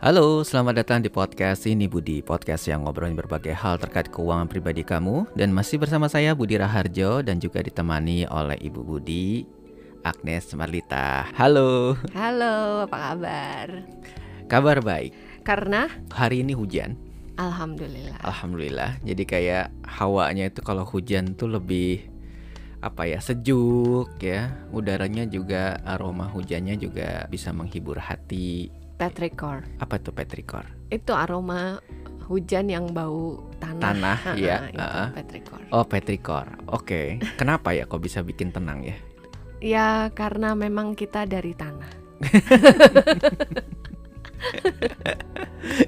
[0.00, 2.24] Halo, selamat datang di podcast ini Budi.
[2.24, 5.28] Podcast yang ngobrolin berbagai hal terkait keuangan pribadi kamu.
[5.36, 9.44] Dan masih bersama saya Budi Raharjo Dan juga ditemani oleh Ibu Budi
[10.00, 11.28] Agnes Marlita.
[11.36, 12.00] Halo.
[12.16, 13.66] Halo, apa kabar?
[14.48, 15.44] Kabar baik.
[15.44, 15.92] Karena?
[16.16, 16.96] Hari ini hujan.
[17.36, 18.24] Alhamdulillah.
[18.24, 19.04] Alhamdulillah.
[19.04, 22.08] Jadi kayak hawanya itu kalau hujan tuh lebih
[22.80, 24.64] apa ya sejuk ya.
[24.72, 31.80] Udaranya juga aroma hujannya juga bisa menghibur hati petrikor apa tuh petrikor Itu aroma
[32.28, 33.80] hujan yang bau tanah.
[33.80, 35.04] Tanah, Ha-ha, iya, itu ha-ha.
[35.16, 37.02] petrikor oh petrikor oke.
[37.40, 38.96] Kenapa ya kok bisa bikin tenang ya?
[39.60, 41.88] Ya karena memang kita dari tanah.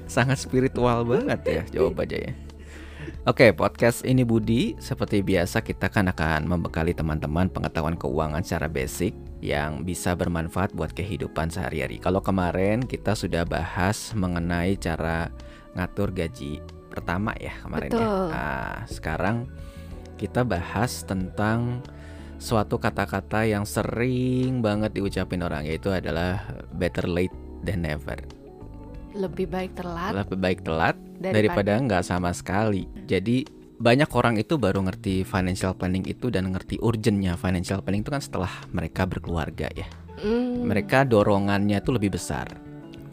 [0.09, 2.33] Sangat spiritual banget ya jawabannya ya.
[3.23, 4.75] Oke, podcast ini Budi.
[4.83, 10.95] Seperti biasa kita kan akan membekali teman-teman pengetahuan keuangan secara basic yang bisa bermanfaat buat
[10.95, 11.99] kehidupan sehari-hari.
[11.99, 15.27] Kalau kemarin kita sudah bahas mengenai cara
[15.75, 18.07] ngatur gaji pertama ya kemarin ya.
[18.07, 19.51] Nah, sekarang
[20.15, 21.83] kita bahas tentang
[22.39, 26.39] suatu kata-kata yang sering banget diucapin orang yaitu adalah
[26.79, 27.35] better late
[27.67, 28.15] than never.
[29.11, 32.87] Lebih baik telat Lebih baik telat daripada, daripada nggak sama sekali.
[33.03, 38.15] Jadi banyak orang itu baru ngerti financial planning itu dan ngerti urgentnya financial planning itu
[38.15, 39.83] kan setelah mereka berkeluarga ya.
[40.23, 42.47] Hmm, Mereka dorongannya itu lebih besar,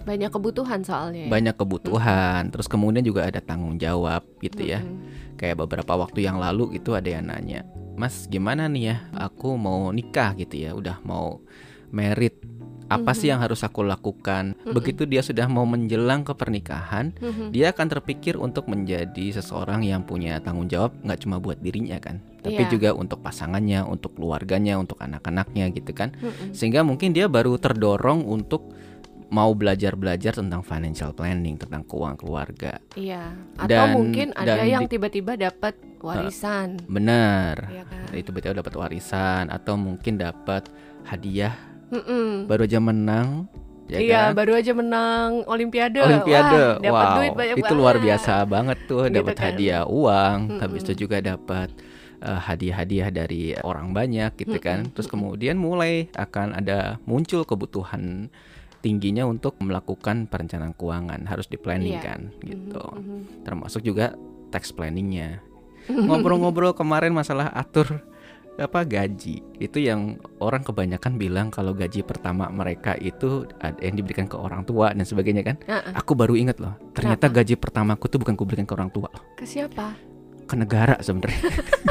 [0.06, 1.30] banyak kebutuhan soalnya ya.
[1.32, 4.78] banyak kebutuhan, terus kemudian juga ada tanggung jawab gitu ya.
[4.78, 5.34] Mm-mm.
[5.34, 7.66] Kayak beberapa waktu yang lalu itu ada yang nanya,
[7.98, 11.42] Mas gimana nih ya, aku mau nikah gitu ya, udah mau
[11.90, 12.38] merit.
[12.90, 13.30] Apa sih Mhm.
[13.30, 14.58] yang harus aku lakukan?
[14.58, 14.74] Mm-mm.
[14.74, 17.48] Begitu dia sudah mau menjelang ke pernikahan, Mhm.
[17.50, 22.18] dia akan terpikir untuk menjadi seseorang yang punya tanggung jawab nggak cuma buat dirinya kan
[22.40, 22.68] tapi Iya.
[22.68, 26.50] juga untuk pasangannya untuk keluarganya untuk anak-anaknya gitu kan Mm-mm.
[26.50, 28.72] sehingga mungkin dia baru terdorong untuk
[29.28, 33.36] mau belajar-belajar tentang financial planning tentang keuangan keluarga Iya.
[33.54, 36.80] Atau Dan- mungkin ada dan yang tiba-tiba dapat warisan.
[36.86, 38.08] benar Iya kan?
[38.16, 40.66] itu betul dapat warisan atau mungkin dapat
[41.04, 41.54] hadiah
[41.90, 42.46] Mm-mm.
[42.46, 43.50] baru aja menang
[43.90, 44.38] ya iya, kan?
[44.38, 45.98] baru aja menang Olimpiade.
[45.98, 49.44] Olimpiade, Wah, dapat wow, duit banyak itu luar biasa banget tuh, Gitu dapat kan.
[49.50, 50.60] hadiah uang, Mm-mm.
[50.62, 51.74] habis itu juga dapat
[52.22, 54.86] eh, hadiah-hadiah dari orang banyak gitu kan.
[54.86, 58.30] Mm-mm, Terus kemudian mulai akan ada muncul kebutuhan
[58.80, 62.06] tingginya untuk melakukan perencanaan keuangan, harus di planning Iya.
[62.14, 62.80] kan, gitu.
[62.94, 63.20] Mhm, mhm.
[63.42, 64.14] Termasuk juga
[64.54, 65.42] tax planningnya.
[65.90, 68.06] Ngobrol-ngobrol kemarin masalah atur
[68.60, 74.28] apa gaji itu yang orang kebanyakan bilang kalau gaji pertama mereka itu ada yang diberikan
[74.28, 75.92] ke orang tua dan sebagainya kan Heeh.
[75.96, 79.44] Aku baru inget loh, ternyata gaji pertamaku tuh bukan kuberikan ke orang tua loh, Ke
[79.44, 79.96] siapa?
[80.44, 81.40] ke negara sebenarnya.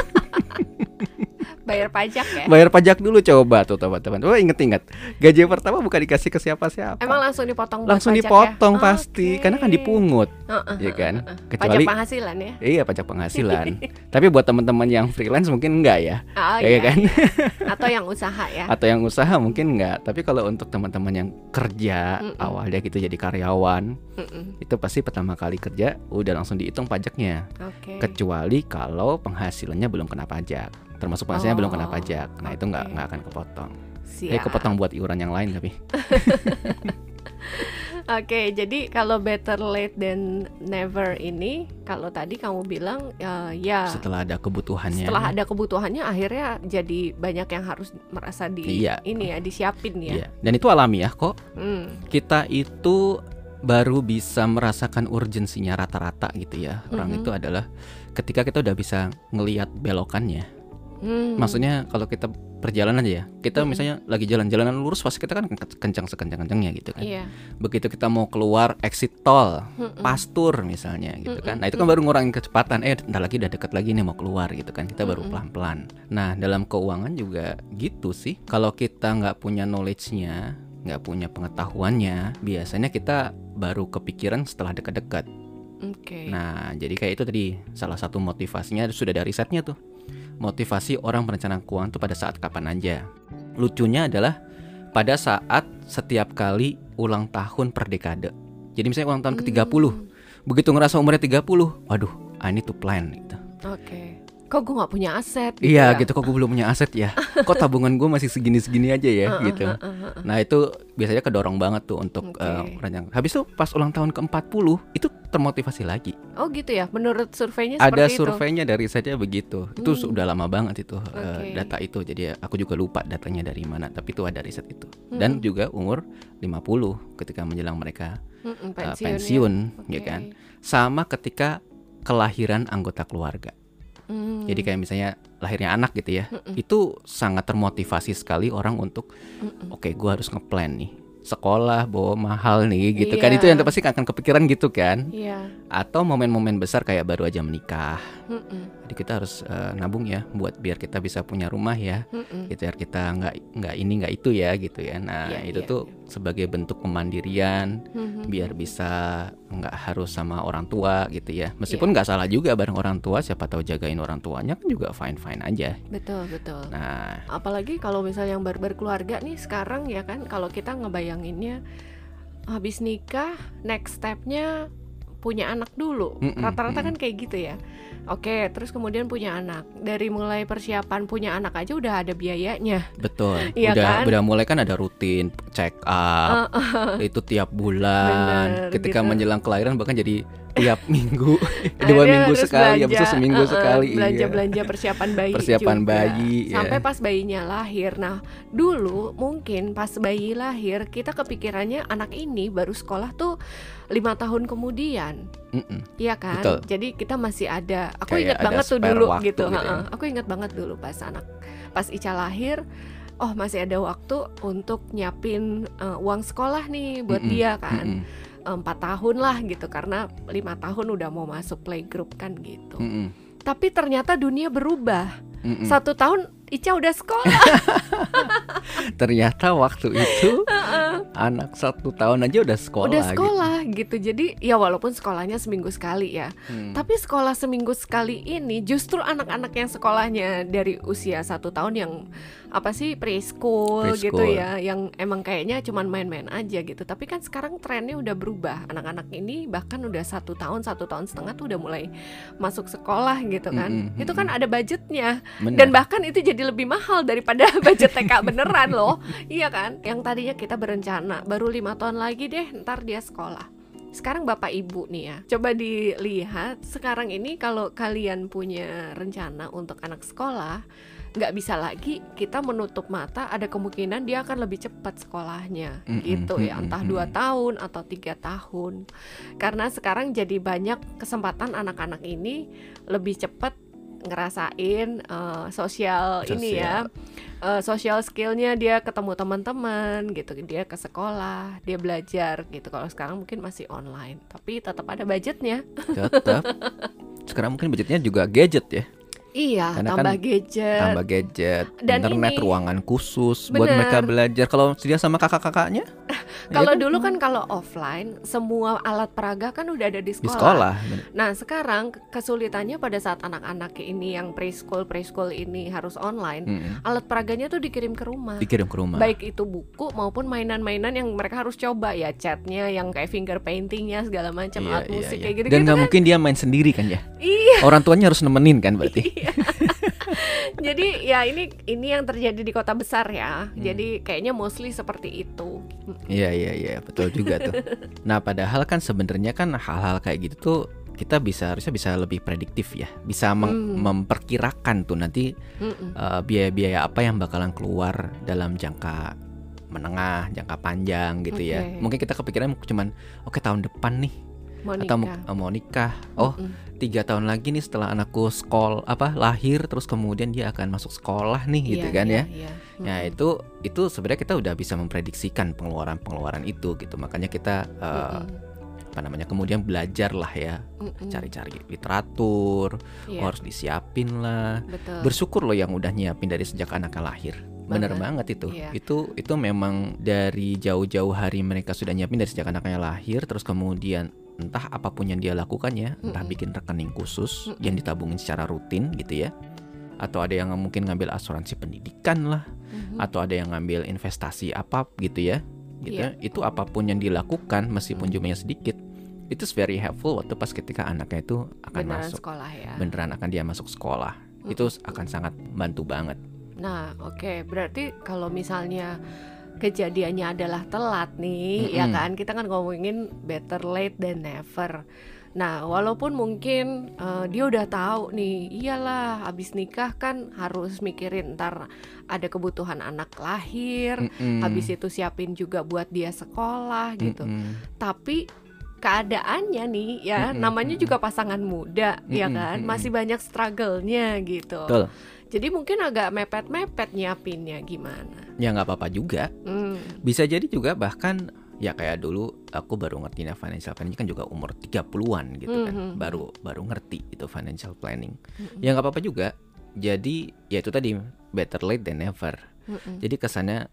[1.70, 2.44] Bayar pajak ya?
[2.44, 4.18] Bayar pajak dulu coba tuh teman-teman.
[4.22, 4.82] Oh inget-inget,
[5.16, 6.98] gaji pertama bukan dikasih ke siapa-siapa.
[6.98, 8.82] Emang langsung dipotong langsung pajak dipotong ya?
[8.82, 9.40] pasti, Oke.
[9.40, 11.14] karena kan dipungut, Heeh, ya kan?
[11.22, 11.36] heeh.
[11.46, 12.52] Pajak Kecuali penghasilan ya?
[12.58, 13.66] iya pajak penghasilan.
[14.14, 16.80] Tapi buat teman-teman yang freelance mungkin enggak ya, Oh, ya iya.
[16.82, 16.98] kan?
[17.78, 18.64] Atau yang usaha ya?
[18.66, 20.02] Atau yang usaha mungkin enggak.
[20.02, 22.34] Tapi kalau untuk teman-teman yang kerja Mm-mm.
[22.36, 24.58] awalnya gitu jadi karyawan, Mm-mm.
[24.58, 27.46] itu pasti pertama kali kerja udah langsung dihitung pajaknya.
[27.62, 28.00] Oke.
[28.00, 32.84] kecuali kalau penghasilannya belum kena pajak termasuk penghasilannya belum kena Oh, pajak nah itu nggak
[32.92, 33.70] nggak akan kepotong
[34.04, 34.30] Siap.
[34.30, 35.70] eh kepotong buat iuran yang lain tapi
[38.10, 44.24] Oke, jadi kalau better late than never ini, kalau tadi kamu bilang eh, ya setelah
[44.24, 48.98] ada kebutuhannya setelah ada kebutuhannya akhirnya jadi banyak yang harus merasa di Iya.
[49.04, 50.14] ini ya disiapin ya.
[50.16, 50.26] Iya.
[50.36, 52.02] dan itu alamiah kok Hmm.
[52.08, 53.20] kita itu
[53.60, 57.18] baru bisa merasakan urgensinya rata-rata gitu ya orang Mhm.
[57.20, 57.64] itu adalah
[58.10, 58.98] ketika kita udah bisa
[59.30, 60.48] ngelihat belokannya
[61.00, 61.40] Hmm.
[61.40, 62.28] maksudnya kalau kita
[62.60, 63.68] perjalanan aja ya kita Mhm.
[63.68, 67.24] misalnya lagi jalan-jalanan lurus pasti kita kan kencang sekencang-kencangnya gitu kan Iya.
[67.56, 69.96] begitu kita mau keluar exit tol Mm-mm.
[69.98, 71.56] pastur misalnya gitu kan.
[71.56, 72.84] Mm-mm, Nah, itu kan baru ngurangin kecepatan.
[72.84, 74.84] Eh, bentar lagi udah deket lagi nih mau keluar gitu kan.
[74.84, 75.88] Kita baru pelan-pelan.
[76.08, 78.36] Nah, dalam keuangan juga gitu sih.
[78.44, 85.24] Kalau kita nggak punya knowledge-nya, nggak punya pengetahuannya, biasanya kita baru kepikiran setelah dekat-dekat.
[85.82, 86.28] Oke.
[86.28, 89.76] Nah, jadi kayak itu tadi salah satu motivasinya sudah ada risetnya tuh.
[90.40, 93.04] Motivasi orang perencanaan keuangan tuh pada saat kapan aja.
[93.60, 94.40] Lucunya adalah
[94.90, 98.32] pada saat setiap kali ulang tahun per dekade.
[98.72, 100.08] Jadi misalnya ulang tahun ke-30, Hmm.
[100.48, 102.10] begitu ngerasa umurnya 30, waduh,
[102.40, 103.36] I need to plan gitu.
[103.68, 104.19] Oke.
[104.50, 105.54] Kok gue nggak punya aset?
[105.62, 105.96] Iya ya?
[105.96, 107.14] gitu kok gue belum punya aset ya.
[107.46, 109.62] Kok tabungan gue masih segini-segini aja ya gitu.
[110.20, 110.58] Nah itu
[110.92, 112.42] biasanya kedorong banget tuh untuk Oke.
[112.42, 113.06] eh, merancang.
[113.08, 116.18] Habis itu pas ulang tahun ke-40 itu termotivasi lagi.
[116.34, 116.90] Oh gitu ya.
[116.90, 118.18] Menurut surveinya Ada seperti itu.
[118.20, 119.70] surveinya dari saya begitu.
[119.72, 120.00] Itu Hmm.
[120.02, 121.54] sudah lama banget itu eh, Oke.
[121.54, 121.98] data itu.
[122.02, 124.90] Jadi aku juga lupa datanya dari mana, tapi itu ada riset itu.
[125.08, 125.40] Dan Hmm.
[125.40, 126.02] juga umur
[126.40, 129.14] 50 ketika menjelang mereka Mm-mm, uh, pensiun, ya.
[129.14, 129.52] pensiun,
[129.86, 130.20] ya kan?
[130.58, 131.62] Sama ketika
[132.02, 133.54] kelahiran anggota keluarga.
[134.10, 134.42] Hmm.
[134.50, 136.58] Jadi kayak misalnya lahirnya anak gitu ya, Mm-mm.
[136.58, 139.14] itu sangat termotivasi sekali orang untuk,
[139.70, 140.90] oke, gua harus ngeplan nih,
[141.22, 143.30] sekolah bawa mahal nih, gitu kan?
[143.30, 143.38] Iya.
[143.38, 145.14] Itu yang pasti akan kepikiran gitu kan?
[145.14, 145.46] Iya.
[145.70, 148.79] Atau momen-momen besar kayak baru aja menikah, Mm-mm.
[148.90, 152.50] Jadi kita harus eh, nabung ya, buat biar kita bisa punya rumah ya, Mm-mm.
[152.50, 154.98] gitu ya kita nggak nggak ini nggak itu ya, gitu ya.
[154.98, 158.26] Nah Iya, itu iya, tuh sebagai bentuk kemandirian, Mhm.
[158.26, 158.90] biar bisa
[159.30, 161.54] nggak harus sama orang tua gitu ya.
[161.54, 161.58] Iya.
[161.62, 165.14] Meskipun nggak salah juga bareng orang tua, siapa tahu jagain orang tuanya kan juga fine
[165.22, 165.78] fine aja.
[165.86, 166.66] Betul betul.
[166.74, 171.62] Nah, Apalagi kalau misalnya yang baru berkeluarga nih sekarang ya kan, kalau kita ngebayanginnya
[172.50, 174.66] habis nikah, next stepnya
[175.20, 176.16] punya anak dulu.
[176.18, 176.88] Mm-mm, Rata-rata mm-mm.
[176.90, 177.54] kan kayak gitu ya.
[178.08, 179.68] Oke, terus kemudian punya anak.
[179.76, 182.88] Dari mulai persiapan punya anak aja udah ada biayanya.
[182.96, 183.38] betul.
[183.54, 184.04] Iya udah kan?
[184.08, 186.48] udah mulai kan ada rutin check up,
[186.98, 188.48] itu tiap bulan.
[188.48, 189.08] Bener, Ketika gitu.
[189.08, 190.24] menjelang kelahiran bahkan jadi
[190.56, 191.38] tiap minggu,
[191.90, 193.86] dua minggu sekali, itu belanja, seminggu uh-uh, sekali.
[193.92, 193.96] iya.
[194.00, 195.88] Belanja-belanja persiapan bayi Persiapan juga.
[195.92, 196.54] bayi, ya.
[196.58, 197.92] Sampai pas bayinya lahir.
[198.00, 198.16] Nah,
[198.50, 203.38] dulu mungkin pas bayi lahir kita kepikirannya anak ini baru sekolah tuh
[203.90, 205.26] lima tahun kemudian.
[205.50, 205.82] Mm-mm.
[205.98, 206.38] Iya kan?
[206.38, 206.58] Betul.
[206.64, 207.90] Jadi kita masih ada.
[207.98, 209.44] Aku Kayak ingat banget tuh dulu gitu.
[209.44, 209.74] gitu ya.
[209.90, 211.26] Aku ingat banget dulu pas anak
[211.70, 212.62] pas Ica lahir.
[213.20, 218.64] Oh masih ada waktu untuk nyiapin eh, uang sekolah nih buat Mm-mm, dia kan mm-mm,
[218.64, 222.80] empat tahun lah gitu karena lima tahun udah mau masuk playgroup kan gitu.
[222.80, 223.12] mm-mm,
[223.44, 225.20] Tapi ternyata dunia berubah.
[225.44, 225.68] mm-mm.
[225.68, 227.40] Satu tahun Ica udah sekolah.
[229.00, 230.42] Ternyata waktu itu
[231.12, 232.88] anak satu tahun aja udah sekolah.
[232.90, 233.10] udah gitu.
[233.14, 233.96] sekolah gitu.
[233.96, 236.30] Jadi ya walaupun sekolahnya seminggu sekali ya.
[236.46, 236.72] Hmm.
[236.76, 241.92] Tapi sekolah seminggu sekali ini justru anak-anak yang sekolahnya dari usia satu tahun yang
[242.50, 244.34] apa sih preschool, gitu Preschool.
[244.34, 246.82] ya, yang emang kayaknya cuman main-main aja gitu.
[246.82, 248.66] Tapi kan sekarang trennya udah berubah.
[248.66, 251.86] Anak-anak ini bahkan udah satu tahun, satu tahun setengah tuh udah mulai
[252.42, 253.70] masuk sekolah gitu kan.
[253.70, 255.56] Mm-mm, Itu kan ada budgetnya Bener.
[255.62, 258.98] dan bahkan itu jadi lebih mahal daripada budget TK beneran loh.
[259.30, 259.78] Iya kan?
[259.86, 263.59] Yang tadinya kita berencana baru lima tahun lagi deh, ntar dia sekolah.
[263.90, 270.06] Sekarang bapak ibu nih ya, coba dilihat sekarang ini kalau kalian punya rencana untuk anak
[270.06, 270.62] sekolah,
[271.10, 276.38] nggak bisa lagi kita menutup mata ada kemungkinan dia akan lebih cepat sekolahnya Mm-mm, gitu
[276.38, 276.62] ya.
[276.62, 278.86] entah dua tahun atau tiga tahun.
[279.34, 282.46] Karena sekarang jadi banyak kesempatan anak-anak ini
[282.86, 283.58] lebih cepat
[284.00, 286.88] ngerasain eh, sosial ini ya
[287.38, 293.20] eh, social skillnya dia ketemu teman-teman gitu dia ke sekolah dia belajar gitu kalau sekarang
[293.20, 295.60] mungkin masih online tapi tetap ada budgetnya
[295.92, 296.42] tetap.
[297.24, 298.84] Sekarang mungkin budgetnya juga gadget ya.
[299.30, 303.78] iya Karena tambah kan gadget Tambah gadget, Dan internet, ini- ruangan khusus buat Bener.
[303.78, 304.46] mereka belajar.
[304.50, 305.86] Kalau dia sama kakak-kakaknya
[306.50, 310.34] kalau ya dulu kan kalau offline semua alat peraga kan udah ada di di sekolah,
[310.34, 310.72] sekolah.
[310.82, 310.98] bener.
[311.14, 316.74] Nah, sekarang kesulitannya pada saat anak-anak ini yang preschool preschool ini harus online, Mm-mm.
[316.82, 318.36] alat peraganya tuh dikirim ke rumah.
[318.42, 318.98] Dikirim ke rumah.
[318.98, 324.02] Baik itu buku maupun mainan-mainan yang mereka harus coba ya, chatnya yang kayak finger paintingnya
[324.04, 325.22] segala macam, Iya, alat iya, musik iya.
[325.22, 325.82] kayak gitu Dan gitu nggak kan.
[325.86, 327.00] mungkin dia main sendiri kan ya.
[327.22, 327.62] Iya.
[327.62, 329.02] Orang tuanya harus nemenin kan berarti.
[330.66, 333.46] Jadi ya ini ini yang terjadi di kota besar ya.
[333.46, 333.54] Hmm.
[333.54, 335.62] Jadi kayaknya mostly seperti itu.
[336.06, 337.54] Iya iya iya betul juga tuh.
[338.08, 340.58] Nah padahal kan sebenarnya kan hal-hal kayak gitu tuh
[340.92, 343.80] kita bisa harusnya bisa lebih prediktif ya, bisa meng- Hmm.
[343.80, 345.92] memperkirakan tuh nanti Mm-mm.
[345.92, 349.16] eh, biaya-biaya apa yang bakalan keluar dalam jangka
[349.68, 351.62] menengah, jangka panjang gitu ya.
[351.62, 351.78] Oke.
[351.78, 354.14] Mungkin kita kepikiran cuman oke tahun depan nih
[354.60, 355.32] Mau atau mau, nikah.
[355.32, 355.92] mau nikah.
[356.16, 356.52] Oh Mm-mm.
[356.80, 361.44] Tiga tahun lagi nih setelah anakku sekol apa lahir terus kemudian dia akan masuk sekolah
[361.44, 362.24] nih gitu Iya, kan iya, ya.
[362.26, 362.50] iya.
[362.80, 363.10] Ya Mm-mm.
[363.12, 363.28] itu
[363.60, 366.96] itu sebenarnya kita udah bisa memprediksikan pengeluaran-pengeluaran itu gitu.
[366.96, 368.88] Makanya kita eh, Mm-mm.
[368.90, 370.64] apa namanya kemudian belajar lah ya,
[371.06, 372.74] cari-cari literatur,
[373.06, 374.64] Iya, oh, harus disiapin lah.
[374.66, 374.98] betul.
[375.06, 377.36] Bersyukur loh yang udah nyiapin dari sejak anaknya lahir.
[377.70, 378.48] Bener banget itu.
[378.50, 378.74] Iya.
[378.74, 384.10] Itu itu memang dari jauh-jauh hari mereka sudah nyiapin dari sejak anaknya lahir terus kemudian
[384.36, 386.32] entah apa pun yang dia lakukan ya, entah Mm-mm.
[386.32, 387.60] bikin rekening khusus Mm-mm.
[387.60, 389.30] yang ditabungin secara rutin gitu ya.
[390.00, 393.02] Atau ada yang mungkin ngambil asuransi pendidikan lah Mhm.
[393.02, 395.42] atau ada yang ngambil investasi apa gitu ya
[395.82, 396.14] gitu Iya.
[396.14, 396.22] ya.
[396.22, 398.14] itu apa pun yang dilakukan meskipun Hmm.
[398.14, 398.78] jumlahnya sedikit
[399.26, 402.72] itu very helpful waktu pas ketika anaknya itu akan beneran masuk sekolah ya.
[402.78, 404.14] beneran akan dia masuk sekolah
[404.46, 406.14] itu akan sangat bantu banget
[406.60, 409.00] Nah, oke, berarti kalau misalnya
[409.60, 411.96] kejadiannya adalah telat nih, ya Mm-mm.
[411.96, 412.10] kan?
[412.16, 414.84] Kita kan ngomongin better late than never.
[415.30, 421.70] Nah, walaupun mungkin eh, dia udah tahu nih, iyalah habis nikah kan harus mikirin ntar
[422.10, 424.42] ada kebutuhan anak lahir, Mm-mm.
[424.42, 427.30] habis itu siapin juga buat dia sekolah gitu.
[427.30, 427.78] Mm-mm.
[427.78, 428.26] Tapi
[428.80, 430.82] keadaannya nih ya, Mm-mm, namanya mm-mm.
[430.82, 432.66] juga pasangan muda, ya Mm-mm, kan, mm-mm.
[432.66, 434.66] masih banyak struggle-nya gitu.
[434.66, 434.84] Betul.
[435.30, 438.18] Jadi mungkin agak mepet-mepet nyiapinnya gimana?
[438.36, 439.30] Ya nggak apa-apa juga.
[439.46, 441.30] Hmm, Bisa jadi juga bahkan
[441.62, 445.74] ya kayak dulu aku baru ngerti nih financial planning kan juga umur 30-an gitu kan.
[445.74, 445.90] Mhm.
[445.94, 448.18] Baru baru ngerti itu financial planning.
[448.42, 448.58] Mm-mm.
[448.58, 449.32] Ya nggak apa-apa juga.
[449.78, 450.98] Jadi ya itu tadi
[451.30, 452.34] better late than never.
[452.66, 452.98] mm-mm.
[452.98, 453.70] Jadi kesannya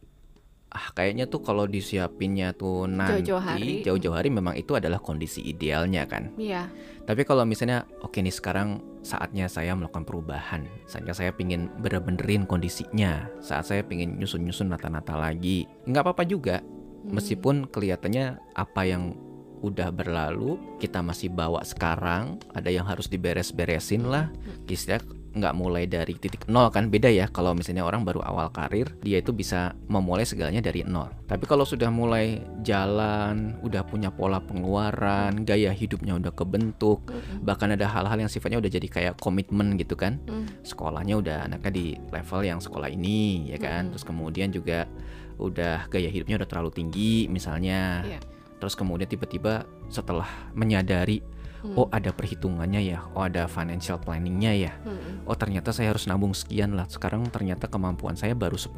[0.68, 3.82] ah kayaknya tuh kalau disiapinnya tuh nanti Jauh-jauh hari.
[3.88, 6.36] jauh-jauh hari memang itu adalah kondisi idealnya kan.
[6.36, 6.68] Iya,
[7.08, 13.32] Tapi kalau misalnya oke nih sekarang saatnya saya melakukan perubahan, saatnya saya pingin bener-benerin kondisinya,
[13.40, 16.60] saat saya pingin nyusun-nyusun nata-nata lagi, nggak apa-apa juga.
[16.60, 17.16] Hmm.
[17.16, 19.16] Meskipun kelihatannya apa yang
[19.58, 24.28] udah berlalu kita masih bawa sekarang, ada yang harus diberes-beresin lah.
[24.68, 25.00] Istilah
[25.38, 27.30] nggak mulai dari titik nol kan beda ya.
[27.30, 31.10] Kalau misalnya orang baru awal karir, dia itu bisa memulai segalanya dari nol.
[31.26, 37.44] Tapi kalau sudah mulai jalan, udah punya pola pengeluaran, gaya hidupnya udah kebentuk, Mm-mm.
[37.46, 40.50] bahkan ada hal-hal yang sifatnya udah jadi kayak komitmen gitu kan Mm.
[40.66, 44.90] sekolahnya udah anaknya di level yang sekolah ini ya kan terus kemudian juga
[45.38, 48.20] udah gaya hidupnya udah terlalu tinggi misalnya Iya.
[48.58, 51.22] terus kemudian tiba-tiba setelah menyadari
[51.58, 51.74] Hmm.
[51.74, 55.26] oh ada perhitungannya ya oh ada financial planningnya ya Mm-mm.
[55.26, 58.78] oh ternyata saya harus nabung sekian lah sekarang ternyata kemampuan saya baru 10%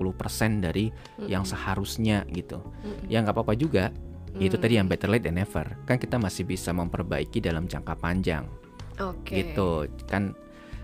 [0.64, 0.88] dari
[1.28, 1.52] yang Mm-mm.
[1.52, 3.12] seharusnya gitu Mm-mm.
[3.12, 3.92] ya nggak apa-apa juga
[4.38, 4.64] itu Hmm.
[4.64, 8.46] tadi yang better late than never kan kita masih bisa memperbaiki dalam jangka panjang
[8.96, 9.44] Oke.
[9.44, 10.32] gitu kan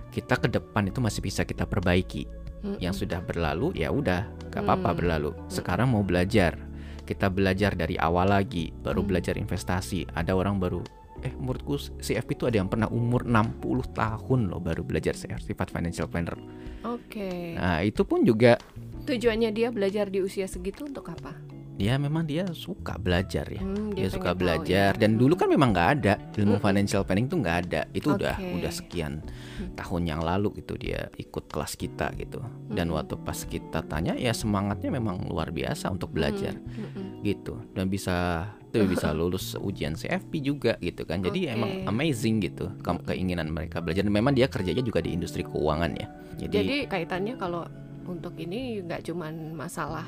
[0.09, 2.27] kita ke depan itu masih bisa kita perbaiki
[2.59, 2.81] Mm-mm.
[2.81, 4.97] yang sudah berlalu ya udah gak apa-apa Hmm.
[4.99, 6.59] berlalu sekarang mau belajar
[7.05, 9.09] kita belajar dari awal lagi baru Hmm.
[9.13, 10.81] belajar investasi ada orang baru
[11.21, 16.05] eh menurutku CFP itu ada yang pernah umur 60 tahun loh baru belajar sifat financial
[16.05, 16.35] planner
[16.83, 17.55] Oke.
[17.55, 18.57] nah itu pun juga
[19.05, 21.37] Tujuannya dia belajar di usia segitu untuk apa?
[21.75, 24.97] ya memang dia suka belajar ya Hmm, dia, suka pengen tahu belajar ya.
[24.97, 25.41] dan dulu Hmm.
[25.43, 26.63] kan memang nggak ada ilmu Mm-mm.
[26.63, 28.51] financial planning tuh nggak ada itu udah Oke.
[28.55, 29.13] udah sekian
[29.59, 29.75] Hmm.
[29.75, 34.31] tahun yang lalu gitu dia ikut kelas kita gitu dan waktu pas kita tanya ya
[34.31, 37.07] semangatnya memang luar biasa untuk belajar Hmm, mm-mm.
[37.21, 41.55] gitu dan bisa tuh bisa lulus ujian CFP juga gitu kan jadi Oke.
[41.55, 45.91] emang amazing gitu ke- keinginan mereka belajar dan memang dia kerjanya juga di industri keuangan
[45.95, 47.63] ya jadi, Jadi kaitannya kalau
[48.05, 50.05] untuk ini nggak cuman masalah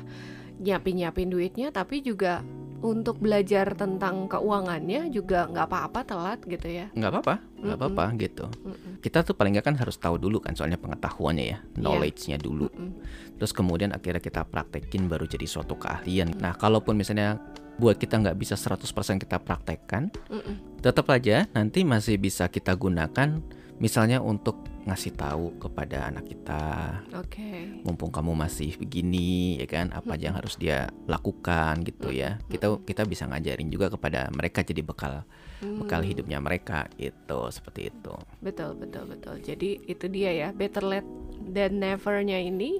[0.58, 2.42] nyiapin-nyiapin duitnya, tapi juga
[2.78, 6.86] untuk belajar tentang keuangannya juga nggak apa-apa telat gitu ya.
[6.94, 7.90] nggak apa-apa nggak Mm-mm.
[7.90, 8.92] apa-apa gitu Mm-mm.
[9.02, 12.90] kita tuh paling nggak kan harus tahu dulu kan soalnya pengetahuannya ya knowledge-nya dulu Mm-mm.
[13.34, 17.42] terus kemudian akhirnya kita praktekin baru jadi suatu keahlian nah kalaupun misalnya
[17.78, 18.82] buat kita nggak bisa 100%
[19.22, 20.82] kita praktekkan Mm-mm.
[20.82, 23.38] tetap aja nanti masih bisa kita gunakan
[23.78, 24.58] misalnya untuk
[24.88, 26.62] ngasih tahu kepada anak kita
[27.12, 27.78] Oke.
[27.84, 32.80] mumpung kamu masih begini ya kan apa aja yang harus dia lakukan gitu ya kita
[32.82, 35.22] kita bisa ngajarin juga kepada mereka jadi bekal
[35.58, 36.10] bekal Hmm.
[36.14, 39.42] hidupnya mereka itu seperti itu Betul, betul, betul.
[39.42, 41.10] Jadi itu dia ya, better late
[41.50, 42.78] than never-nya ini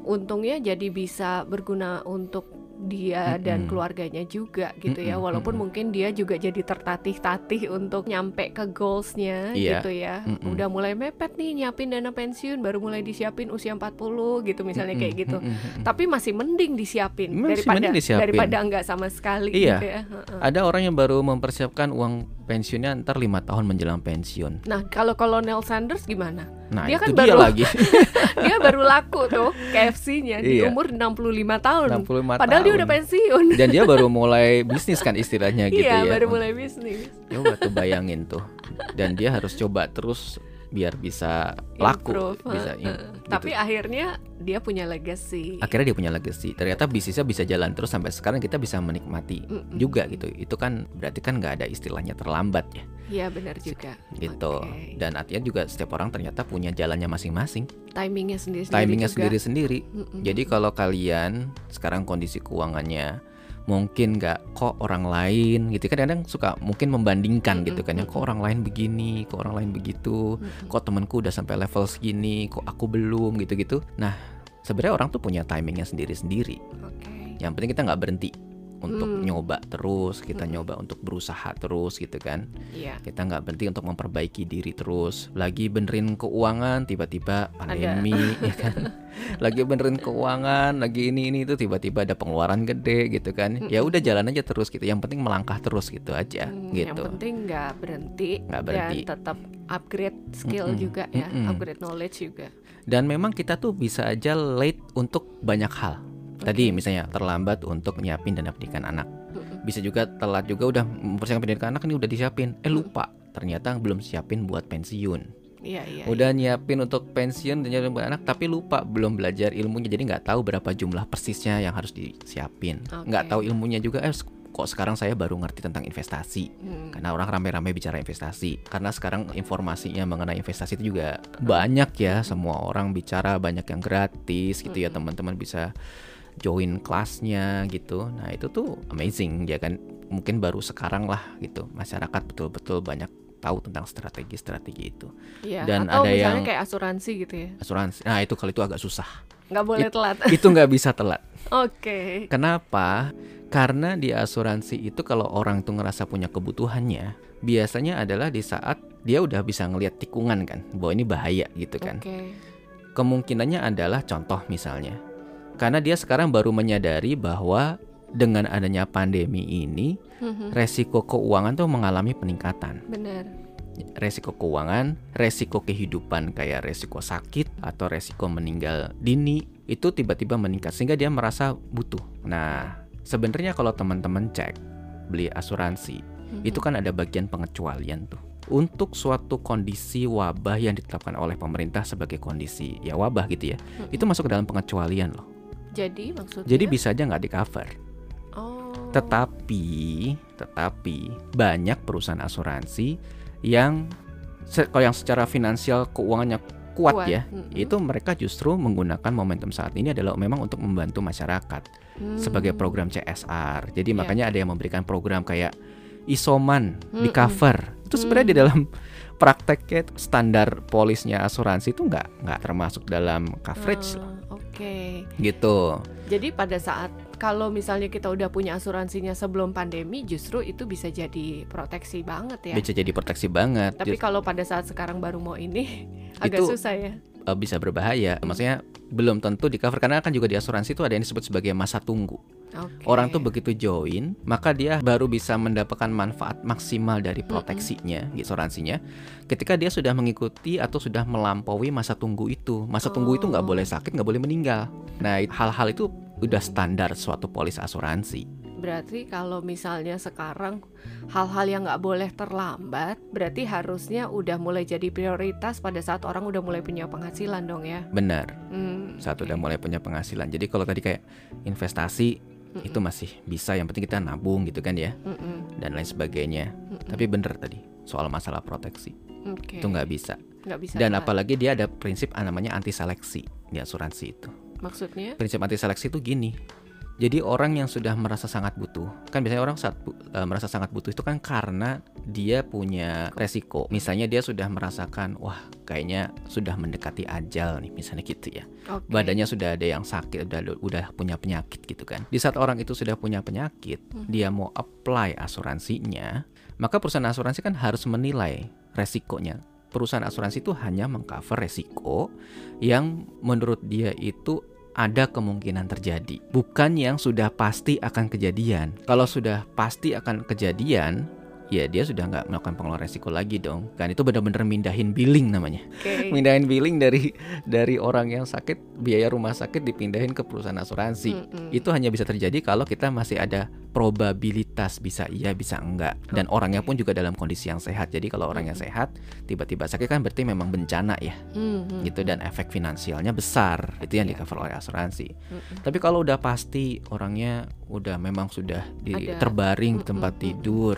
[0.00, 2.44] untungnya jadi bisa berguna untuk
[2.82, 3.70] dia dan Mm-mm.
[3.70, 5.14] keluarganya juga gitu ya.
[5.14, 5.62] Mm-mm, Walaupun mm-mm.
[5.70, 10.26] mungkin dia juga jadi tertatih-tatih untuk nyampe ke goalsnya Iya, gitu ya.
[10.26, 10.50] mm-mm.
[10.50, 13.94] Udah mulai mepet nih nyiapin dana pensiun, baru mulai disiapin usia 40
[14.42, 15.38] gitu misalnya kayak Mm-mm, gitu.
[15.38, 15.84] mm-mm, mm-mm.
[15.86, 18.22] Tapi masih mending disiapin Masih daripada mending disiapin.
[18.26, 19.78] daripada enggak sama sekali Iya.
[19.78, 20.00] gitu ya.
[20.42, 25.58] Ada orang yang baru mempersiapkan uang pensiunnya ntar lima tahun menjelang pensiun Nah, kalau Kolonel
[25.60, 26.44] Sanders gimana?
[26.68, 27.64] nah Dia kan dia baru- lagi
[28.44, 30.68] dia baru laku tuh KFC-nya di Iya.
[30.68, 31.20] umur 65
[31.58, 31.88] tahun.
[31.98, 32.78] 65 Padahal dia tahun.
[32.78, 33.44] udah pensiun.
[33.54, 37.08] dan dia baru mulai bisnis kan istilahnya gitu iya, ya baru mulai bisnis.
[37.26, 38.44] coba tuh bayangin tuh
[38.92, 40.36] dan dia harus coba terus
[40.72, 43.04] biar bisa laku Improve, bisa im- gitu.
[43.28, 44.06] Tapi akhirnya
[44.42, 45.60] dia punya legacy.
[45.60, 49.70] akhirnya dia punya legacy ternyata bisnisnya bisa jalan terus sampai sekarang kita bisa menikmati Mm-mm.
[49.72, 53.92] juga gitu itu kan berarti kan nggak ada istilahnya terlambat ya Iya, benar juga.
[54.12, 54.96] gitu Oke.
[54.96, 60.20] dan artinya juga setiap orang ternyata punya jalannya masing-masing timingnya sendiri-sendiri timingnya sendiri-sendiri Mm-mm.
[60.22, 61.32] jadi kalau kalian
[61.68, 63.20] sekarang kondisi keuangannya
[63.70, 68.04] mungkin nggak kok orang lain gitu kan kadang suka mungkin membandingkan Mm-mm, gitu kan ya
[68.06, 70.66] kok orang lain begini kok orang lain begitu Mm-mm.
[70.66, 74.18] kok temenku udah sampai level segini kok aku belum gitu-gitu nah
[74.66, 77.38] sebenarnya orang tuh punya timingnya sendiri-sendiri Oke.
[77.38, 78.30] yang penting kita nggak berhenti
[78.82, 79.22] untuk Hmm.
[79.22, 80.54] nyoba terus kita Mm-mm.
[80.58, 82.98] nyoba untuk berusaha terus gitu kan Iya.
[82.98, 88.12] kita nggak berhenti untuk memperbaiki diri terus lagi benerin keuangan tiba-tiba pandemi
[88.42, 88.74] ya kan
[89.38, 93.60] lagi benerin keuangan, lagi ini ini itu tiba-tiba ada pengeluaran gede gitu kan.
[93.68, 94.80] Ya udah jalan aja terus gitu.
[94.80, 96.96] Yang penting melangkah terus gitu aja Hmm, gitu.
[96.96, 98.98] Yang penting nggak berhenti, Nggak berhenti.
[98.98, 99.36] dan tetap
[99.68, 101.44] upgrade skill Mm-mm, juga ya, mm-mm.
[101.44, 102.48] upgrade knowledge juga.
[102.82, 106.00] Dan memang kita tuh bisa aja late untuk banyak hal.
[106.42, 109.06] Tadi misalnya terlambat untuk nyiapin dana pendidikan anak.
[109.62, 112.58] Bisa juga telat juga udah mempersiapkan pendidikan anak ini udah disiapin.
[112.66, 115.42] Eh lupa, ternyata belum siapin buat pensiun.
[115.62, 116.04] Iya iya.
[116.10, 120.26] Udah nyiapin untuk pensiun dan nyiapin buat anak tapi lupa belum belajar ilmunya jadi nggak
[120.26, 122.82] tahu berapa jumlah persisnya yang harus disiapin.
[122.90, 123.30] Nggak Oke.
[123.30, 124.10] tahu ilmunya juga eh
[124.52, 126.52] kok sekarang saya baru ngerti tentang investasi.
[126.60, 126.90] Hmm.
[126.92, 128.66] Karena orang rame-rame bicara investasi.
[128.68, 132.20] Karena sekarang informasinya mengenai investasi itu juga banyak ya.
[132.20, 134.92] Semua orang bicara banyak yang gratis gitu ya.
[134.92, 135.72] Teman-teman bisa
[136.38, 138.08] join kelasnya gitu.
[138.08, 139.76] Nah itu tuh amazing ya kan.
[140.12, 141.68] Mungkin baru sekarang lah gitu.
[141.72, 143.08] Masyarakat betul-betul banyak
[143.40, 145.08] tahu tentang strategi-strategi itu.
[145.42, 145.66] Iya.
[145.66, 148.00] Dan Atau ada misalnya yang- kayak asuransi gitu ya, Asuransi.
[148.06, 149.08] Nah itu kalau itu agak susah.
[149.52, 150.16] nggak boleh telat.
[150.32, 151.20] itu nggak bisa telat.
[151.52, 152.24] Oke.
[152.30, 153.12] Kenapa?
[153.52, 157.12] Karena di asuransi itu kalau orang tuh ngerasa punya kebutuhannya,
[157.44, 162.00] biasanya adalah di saat dia udah bisa ngelihat tikungan kan, bahwa ini bahaya gitu kan.
[162.00, 162.32] Oke.
[162.92, 164.96] Kemungkinannya adalah contoh misalnya,
[165.62, 167.78] karena dia sekarang baru menyadari bahwa
[168.10, 170.50] dengan adanya pandemi ini, Mhm.
[170.50, 172.82] resiko keuangan tuh mengalami peningkatan.
[172.90, 173.30] Benar.
[173.94, 180.98] Resiko keuangan, resiko kehidupan kayak resiko sakit atau resiko meninggal dini itu tiba-tiba meningkat sehingga
[180.98, 182.02] dia merasa butuh.
[182.26, 184.58] Nah, sebenarnya kalau teman-teman cek
[185.08, 186.42] beli asuransi, Mhm.
[186.42, 188.20] itu kan ada bagian pengecualian tuh.
[188.50, 193.94] Untuk suatu kondisi wabah yang ditetapkan oleh pemerintah sebagai kondisi ya wabah gitu ya, Mhm.
[193.94, 195.32] itu masuk ke dalam pengecualian loh.
[195.72, 196.48] Jadi maksudnya?
[196.48, 197.68] Jadi bisa aja nggak di cover.
[198.36, 198.72] Oh.
[198.92, 199.66] Tetapi,
[200.36, 200.98] tetapi
[201.32, 202.96] banyak perusahaan asuransi
[203.42, 203.88] yang
[204.68, 206.38] kalau yang secara finansial keuangannya
[206.72, 207.52] kuat, Kuat, ya, mm-mm.
[207.52, 211.62] itu mereka justru menggunakan momentum saat ini adalah memang untuk membantu masyarakat
[211.92, 212.16] Hmm.
[212.16, 213.76] sebagai program CSR.
[213.76, 213.98] Jadi Iya.
[214.00, 215.52] makanya ada yang memberikan program kayak
[216.08, 217.12] isoman di Mm-mm.
[217.12, 217.76] cover.
[217.84, 218.58] Itu sebenarnya di dalam
[219.20, 224.21] prakteknya standar polisnya asuransi itu nggak nggak termasuk dalam coverage Ah,
[224.52, 225.08] Oke.
[225.16, 225.80] gitu.
[226.12, 231.46] Jadi pada saat kalau misalnya kita udah punya asuransinya sebelum pandemi, justru itu bisa jadi
[231.46, 232.54] proteksi banget ya.
[232.58, 233.78] Bisa jadi proteksi banget.
[233.78, 235.86] Tapi Just- kalau pada saat sekarang baru mau ini,
[236.24, 236.92] agak Itu- susah ya.
[237.22, 238.18] uh, bisa berbahaya.
[238.18, 241.54] Maksudnya belum tentu di cover karena kan juga di asuransi itu ada yang disebut sebagai
[241.54, 242.18] masa tunggu.
[242.52, 242.84] Oke.
[242.84, 248.76] Orang tuh begitu join, maka dia baru bisa mendapatkan manfaat maksimal dari proteksinya, di asuransinya.
[249.24, 253.48] Ketika dia sudah mengikuti atau sudah melampaui masa tunggu itu, masa tunggu itu nggak Oh.
[253.48, 254.68] boleh sakit, nggak boleh meninggal.
[255.00, 255.88] Nah, hal-hal itu
[256.22, 258.40] udah standar suatu polis asuransi.
[258.62, 260.62] Berarti kalau misalnya sekarang
[261.10, 266.38] hal-hal yang nggak boleh terlambat, berarti harusnya udah mulai jadi prioritas pada saat orang udah
[266.38, 267.82] mulai punya penghasilan dong ya.
[267.90, 269.26] Benar, Hmm, saat oke.
[269.26, 270.30] udah mulai punya penghasilan.
[270.30, 271.02] Jadi kalau tadi kayak
[271.42, 272.22] investasi
[272.54, 272.62] Mm-mm.
[272.62, 276.54] itu masih bisa, yang penting kita nabung gitu kan ya, Mm-mm, dan lain sebagainya.
[276.54, 276.86] mm-mm.
[276.86, 278.94] Tapi bener tadi soal masalah proteksi
[279.26, 279.58] Oke.
[279.58, 280.14] itu nggak bisa.
[280.46, 280.74] Nggak bisa.
[280.78, 281.02] Dan telat.
[281.02, 284.30] apalagi dia ada prinsip ah, namanya anti seleksi di asuransi itu.
[284.62, 285.18] Maksudnya?
[285.18, 286.32] Prinsip anti seleksi itu gini.
[286.92, 290.70] Jadi orang yang sudah merasa sangat butuh, kan biasanya orang saat bu- eh, merasa sangat
[290.70, 293.66] butuh itu kan karena dia punya resiko.
[293.74, 298.44] Misalnya dia sudah merasakan, wah kayaknya sudah mendekati ajal nih, misalnya gitu ya.
[298.70, 298.86] Oke.
[298.92, 302.06] Badannya sudah ada yang sakit, udah udah punya penyakit gitu kan.
[302.06, 304.06] Di saat orang itu sudah punya penyakit, Hmm.
[304.06, 306.22] dia mau apply asuransinya,
[306.60, 308.46] maka perusahaan asuransi kan harus menilai
[308.78, 309.42] resikonya.
[309.72, 312.12] Perusahaan asuransi itu hanya mengcover resiko
[312.60, 318.72] yang menurut dia itu ada kemungkinan terjadi, bukan yang sudah pasti akan kejadian.
[318.88, 321.06] Kalau sudah pasti akan kejadian,
[321.52, 323.68] ya dia sudah nggak melakukan pengelolaan resiko lagi dong.
[323.74, 326.08] Kan itu benar-benar mindahin billing namanya Oke.
[326.14, 327.12] mindahin billing dari
[327.44, 331.48] dari orang yang sakit biaya rumah sakit dipindahin ke perusahaan asuransi Mm-mm.
[331.50, 336.34] itu hanya bisa terjadi kalau kita masih ada probabilitas bisa iya bisa enggak dan Oke.
[336.34, 338.66] orangnya pun juga dalam kondisi yang sehat jadi kalau orang yang Mm-mm.
[338.66, 338.88] sehat
[339.24, 341.84] tiba-tiba sakit kan berarti memang bencana ya Mhm.
[341.84, 344.20] gitu dan efek finansialnya besar itu yang di Iya.
[344.20, 345.56] cover oleh asuransi Mm-mm.
[345.60, 349.18] tapi kalau udah pasti orangnya udah memang sudah di Ada.
[349.18, 350.76] terbaring di tempat tidur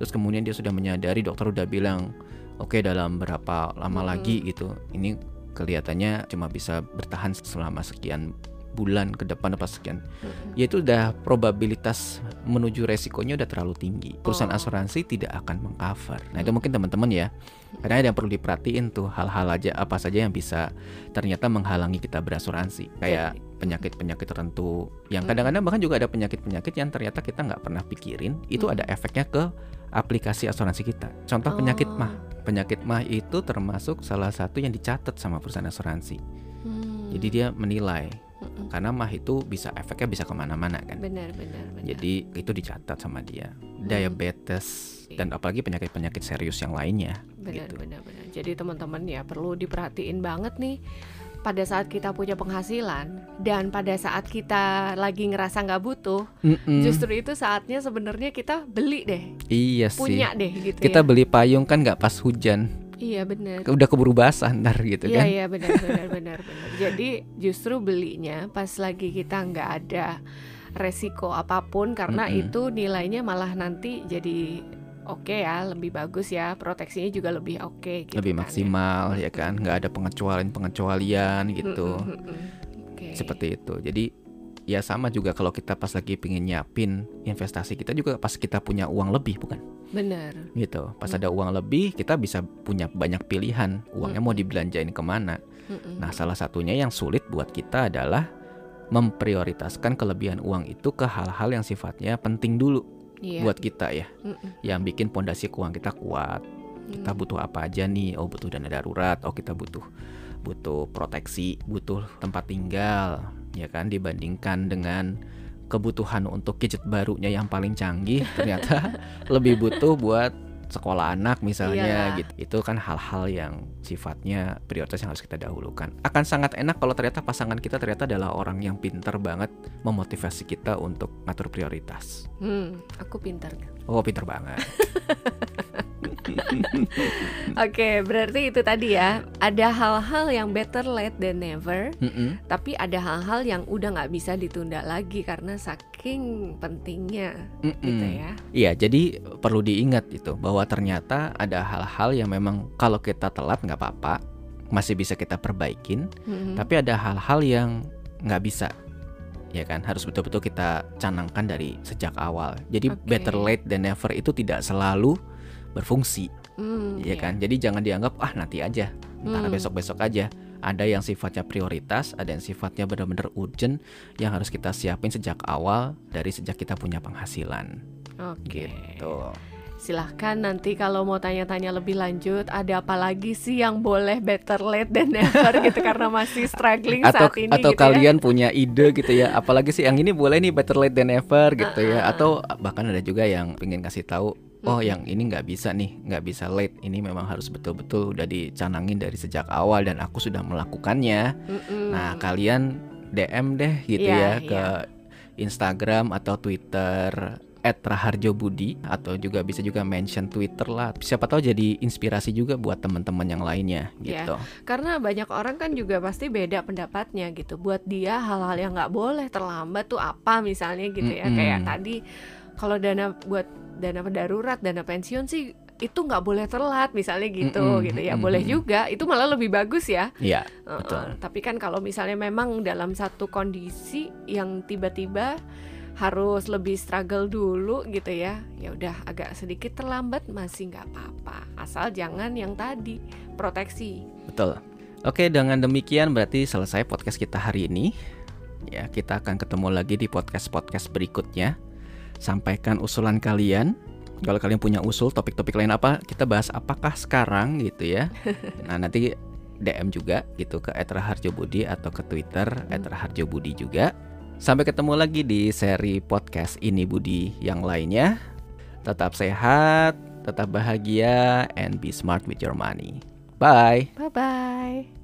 [0.00, 2.16] terus kemudian dia sudah menyadari dokter udah bilang
[2.56, 4.08] oke dalam berapa lama Mm-mm.
[4.08, 5.20] lagi gitu ini
[5.52, 8.32] kelihatannya cuma bisa bertahan selama sekian
[8.80, 10.56] bulan ke depan apa sekian Mm-mm.
[10.56, 14.56] ya itu udah probabilitas menuju resikonya udah terlalu tinggi perusahaan Oh.
[14.56, 17.26] asuransi tidak akan mengcover nah itu mungkin teman-teman ya
[17.78, 20.72] karena ada yang perlu diperhatiin tuh hal-hal aja apa saja yang bisa
[21.10, 25.36] ternyata menghalangi kita berasuransi kayak Jadi- penyakit-penyakit tertentu yang Hmm.
[25.36, 28.72] kadang-kadang bahkan juga ada penyakit-penyakit yang ternyata kita nggak pernah pikirin itu Hmm.
[28.72, 29.52] ada efeknya ke
[29.90, 32.00] aplikasi asuransi kita contoh penyakit Oh.
[32.00, 36.16] mah penyakit mah itu termasuk salah satu yang dicatat sama perusahaan asuransi
[36.60, 37.08] Hmm.
[37.10, 38.12] Jadi dia menilai
[38.68, 41.00] Karena mah itu bisa efeknya bisa ke mana-mana kan.
[41.00, 43.48] benar benar benar Jadi itu dicatat sama dia.
[43.54, 43.88] Hmm.
[43.88, 44.66] Diabetes
[45.10, 47.18] dan apalagi penyakit-penyakit serius yang lainnya.
[47.34, 47.74] benar gitu.
[47.80, 50.76] benar benar jadi teman-teman ya perlu diperhatiin banget nih
[51.40, 56.84] pada saat kita punya penghasilan dan pada saat kita lagi ngerasa nggak butuh Mm-mm.
[56.84, 59.98] justru itu saatnya sebenarnya kita beli deh iya sih.
[59.98, 62.68] punya deh gitu Kita ya beli payung kan nggak pas hujan,
[63.00, 65.26] iya benar udah keburu basah ntar gitu Iya kan.
[65.26, 66.38] iya benar benar benar benar.
[66.76, 70.06] Jadi justru belinya pas lagi kita nggak ada
[70.70, 72.40] resiko apa pun karena Mm-mm.
[72.46, 74.62] itu nilainya malah nanti jadi
[75.02, 78.06] oke ya lebih bagus ya proteksinya juga lebih oke.
[78.06, 78.40] gitu Lebih kan ya.
[78.46, 81.98] maksimal ya kan, nggak ada pengecualian-pengecualian gitu.
[81.98, 82.38] Mm-mm, mm-mm.
[82.94, 83.08] Oke.
[83.16, 83.74] Seperti itu.
[83.82, 84.04] Jadi
[84.70, 88.86] ya sama juga kalau kita pas lagi pengen nyiapin investasi kita juga pas kita punya
[88.86, 89.58] uang lebih bukan?
[89.90, 90.54] Benar.
[90.54, 90.94] Gitu.
[90.94, 91.18] Pas Hmm.
[91.18, 94.40] ada uang lebih kita bisa punya banyak pilihan uangnya mau Mm-mm.
[94.46, 95.42] dibelanjain ke mana.
[95.66, 95.98] Mm-mm.
[95.98, 98.30] Nah, salah satunya yang sulit buat kita adalah
[98.90, 102.82] memprioritaskan kelebihan uang itu ke hal-hal yang sifatnya penting dulu
[103.20, 103.44] Iya.
[103.44, 104.62] buat kita ya, Mm-mm.
[104.62, 106.40] yang bikin pondasi keuangan kita kuat.
[106.90, 107.18] Kita Mm.
[107.18, 108.16] butuh apa aja nih?
[108.16, 109.18] Oh, butuh dana darurat.
[109.22, 109.82] Oh, kita butuh
[110.40, 113.20] butuh proteksi, butuh tempat tinggal,
[113.54, 115.18] ya kan dibandingkan dengan
[115.70, 118.98] kebutuhan untuk gadget barunya yang paling canggih ternyata
[119.30, 120.32] lebih butuh buat
[120.70, 122.18] sekolah anak misalnya Iyalah.
[122.22, 122.32] gitu.
[122.38, 125.90] Itu kan hal-hal yang sifatnya prioritas yang harus kita dahulukan.
[126.06, 129.50] Akan sangat enak kalau ternyata pasangan kita ternyata adalah orang yang pinter banget
[129.82, 132.30] memotivasi kita untuk ngatur prioritas.
[132.38, 133.52] Hmm, aku pintar.
[133.90, 134.62] Oh, pinter banget.
[137.64, 139.24] Oke, berarti itu tadi ya.
[139.40, 141.92] Ada hal-hal yang better late than never.
[142.00, 142.40] Mm-mm.
[142.48, 148.20] Tapi ada hal-hal yang udah nggak bisa ditunda lagi karena saking pentingnya, gitu Mm-mm.
[148.20, 148.30] ya.
[148.50, 153.78] Iya, jadi perlu diingat itu bahwa ternyata ada hal-hal yang memang kalau kita telat nggak
[153.78, 154.20] apa-apa,
[154.70, 156.08] masih bisa kita perbaikin.
[156.24, 156.56] Mhm.
[156.56, 157.68] Tapi ada hal-hal yang
[158.22, 158.68] nggak bisa,
[159.50, 159.82] ya kan?
[159.82, 162.56] Harus betul-betul kita canangkan dari sejak awal.
[162.70, 163.02] Jadi Oke.
[163.04, 165.18] better late than never itu tidak selalu
[165.72, 167.16] berfungsi, Hmm, ya iya.
[167.16, 167.36] kan?
[167.36, 169.52] Jadi jangan dianggap ah nanti aja, ntar Hmm.
[169.52, 170.28] besok-besok aja.
[170.60, 173.80] Ada yang sifatnya prioritas, ada yang sifatnya benar-benar urgent
[174.20, 177.80] yang harus kita siapin sejak awal dari sejak kita punya penghasilan.
[178.20, 178.68] Oke.
[178.68, 179.14] Gitu.
[179.80, 184.92] Silahkan nanti kalau mau tanya-tanya lebih lanjut, ada apa lagi sih yang boleh better late
[184.92, 187.88] than never gitu karena masih struggling atau saat ini atau gitu ya.
[187.88, 191.56] kalian punya ide gitu ya apalagi sih yang ini boleh nih better late than never
[191.56, 192.30] gitu ya Ah, ah, atau
[192.60, 196.48] bahkan ada juga yang pengen kasih tahu oh yang ini nggak bisa nih nggak bisa
[196.48, 201.92] late ini memang harus betul-betul udah dicanangin dari sejak awal dan aku sudah melakukannya Mm-mm.
[201.92, 202.76] nah kalian
[203.10, 204.46] DM deh gitu Iya, ya iya.
[204.46, 204.62] ke
[205.38, 207.10] Instagram atau Twitter
[207.60, 213.28] @raharjobudi atau juga bisa juga mention Twitter lah siapa tahu jadi inspirasi juga buat teman-teman
[213.28, 214.24] yang lainnya Iya.
[214.24, 217.60] gitu Karena banyak orang kan juga pasti beda pendapatnya gitu.
[217.60, 221.28] Buat dia hal-hal yang nggak boleh terlambat tuh apa misalnya gitu ya.
[221.28, 221.36] Mm-mm.
[221.36, 221.94] Kayak tadi
[222.56, 223.44] kalau dana buat
[223.80, 228.14] dana darurat, dana pensiun sih itu nggak boleh telat misalnya gitu Mm-mm, gitu ya.
[228.14, 228.54] mm-mm, Boleh mm-mm.
[228.60, 228.80] juga.
[228.92, 230.12] Itu malah lebih bagus ya.
[230.20, 230.78] Iya Uh-uh.
[230.84, 231.04] Betul.
[231.16, 235.40] Tapi kan kalau misalnya memang dalam satu kondisi yang tiba-tiba
[235.98, 241.92] harus lebih struggle dulu gitu ya ya udah agak sedikit terlambat masih nggak apa-apa asal
[241.92, 242.96] jangan yang tadi
[243.36, 244.56] proteksi Betul.
[245.00, 247.96] Oke, dengan demikian berarti selesai podcast kita hari ini.
[248.68, 251.56] Ya, kita akan ketemu lagi di podcast-podcast berikutnya.
[252.20, 253.72] Sampaikan usulan kalian.
[254.20, 258.12] Kalau kalian punya usul topik-topik lain apa, kita bahas apakah sekarang gitu ya.
[258.68, 259.16] Nah, nanti
[259.60, 263.96] DM juga gitu ke @raharjobudi atau ke Twitter @raharjobudi juga.
[264.40, 268.16] Sampai ketemu lagi di seri podcast ini Budi yang lainnya.
[268.84, 273.04] Tetap sehat, tetap bahagia, and be smart with your money.
[273.40, 273.88] Bye.
[273.96, 274.99] bye bye